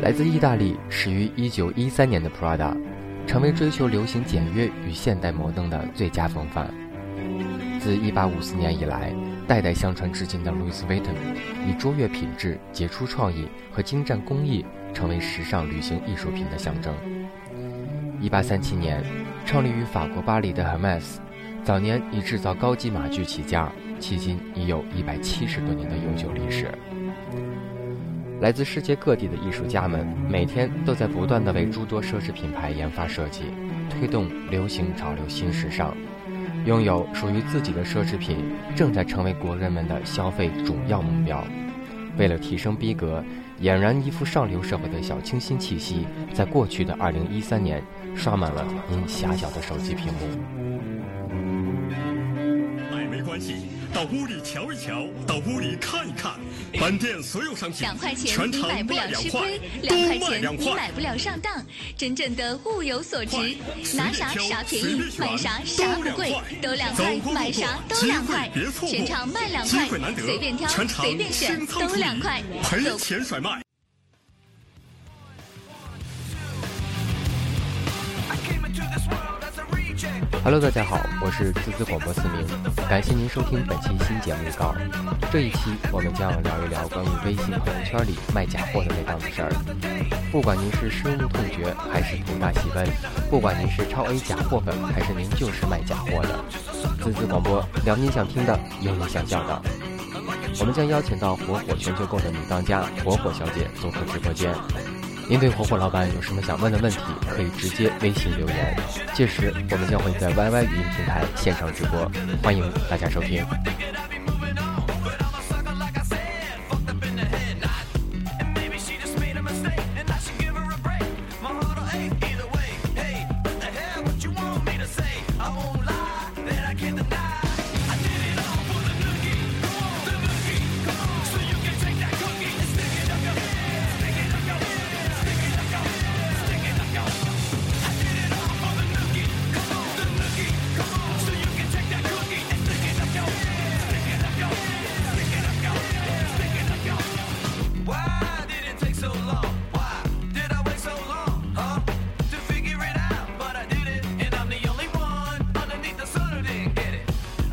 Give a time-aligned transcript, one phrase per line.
[0.00, 2.74] 来自意大利、始于1913年的 Prada，
[3.26, 6.72] 成为追求流行简约与现代摩登的最佳风范。
[7.80, 9.12] 自1854年以来，
[9.46, 11.14] 代代相传至今的 Louis Vuitton，
[11.68, 16.94] 以卓越品质、杰出创意和精湛工艺，成为时尚旅行艺术品的象征。
[18.22, 19.02] 1837年，
[19.44, 21.16] 创立于法国巴黎的 Hermes，
[21.64, 26.68] 早年以制造高级马具起家，迄今已有一百七十多年的悠久历史。
[28.40, 33.42] 来自世界各地的艺术家们，每天都在不断地为诸多奢侈品牌研发设计，
[33.90, 35.94] 推动流行潮流新时尚。
[36.64, 38.38] 拥有属于自己的奢侈品，
[38.74, 41.44] 正在成为国人们的消费主要目标。
[42.16, 43.22] 为了提升逼格，
[43.60, 47.82] 俨然一副上流社会的小清新气息，在过去的2013年，
[48.14, 50.18] 刷满了您狭小的手机屏幕。
[52.90, 53.79] 爱没关系。
[53.92, 56.32] 到屋里瞧一瞧，到屋里看一看，
[56.78, 60.90] 本店所有商品两块钱全场你买不了吃亏，，两块钱你买。
[60.92, 61.64] 不了上当，
[61.96, 63.36] 真正的物有所值，
[63.94, 68.50] 拿啥啥便宜买啥啥不贵，都都两两块块，买啥都两块
[68.88, 73.60] 全场卖两块随便挑随便选都两块，赔走钱甩卖。
[80.42, 82.46] Hello，大家好，我是滋滋广播四明，
[82.88, 84.74] 感谢您收听本期新节目预告。
[85.30, 89.52] 这一期我们将聊一聊关于微信朋友圈里卖假货的那档子事儿。
[90.32, 92.88] 不管您是深恶痛绝还是图大喜奔，
[93.28, 96.42] 不管您是超 A 假货粉还是您就是卖假货的，
[97.04, 99.62] 滋滋广播聊您想听的，有您想叫的。
[100.58, 104.50] 我们将邀请到火火全球购的女当家火火小姐做客直播间。
[105.30, 108.76] 您对火火老板有什么想问的问题可以直接微信留言。
[109.14, 112.10] 届时我们将会在 yy 语音平台线上直播
[112.42, 113.46] 欢迎大家收听。
[126.80, 127.29] Can't deny.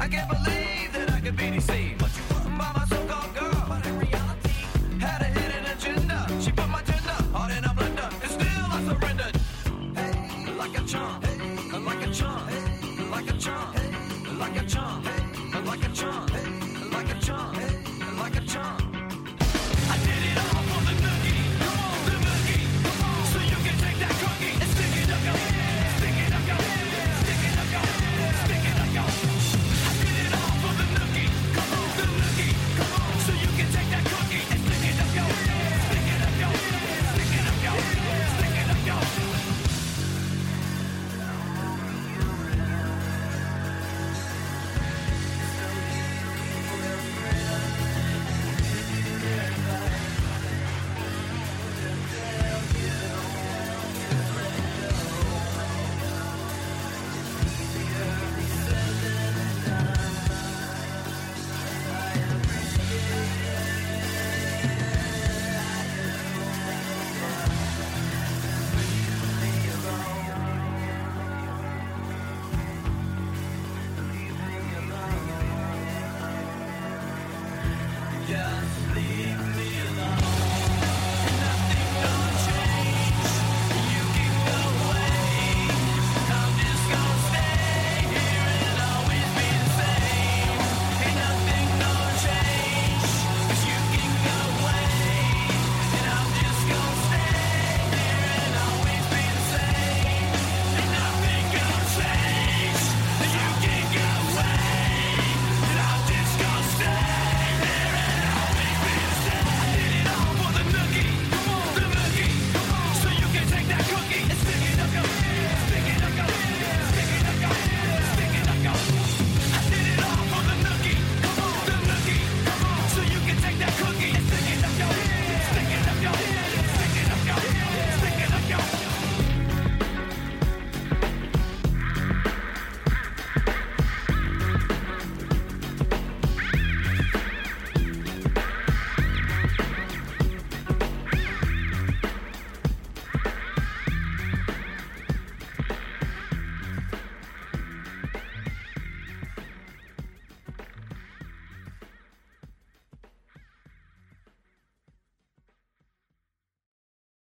[0.07, 1.97] I can't believe that I could be deceived.
[1.99, 2.23] But you
[2.57, 4.51] by my so-called girl, but in reality,
[5.01, 6.25] had a hidden agenda.
[6.39, 6.81] She put my
[7.35, 9.35] all in a blender, and still I surrendered.
[9.97, 14.65] Hey, like a chump, hey, like a chump, hey, like a chump, hey, like a
[14.65, 15.89] chump, hey, like a
[16.31, 17.19] hey, like a
[17.57, 17.76] hey.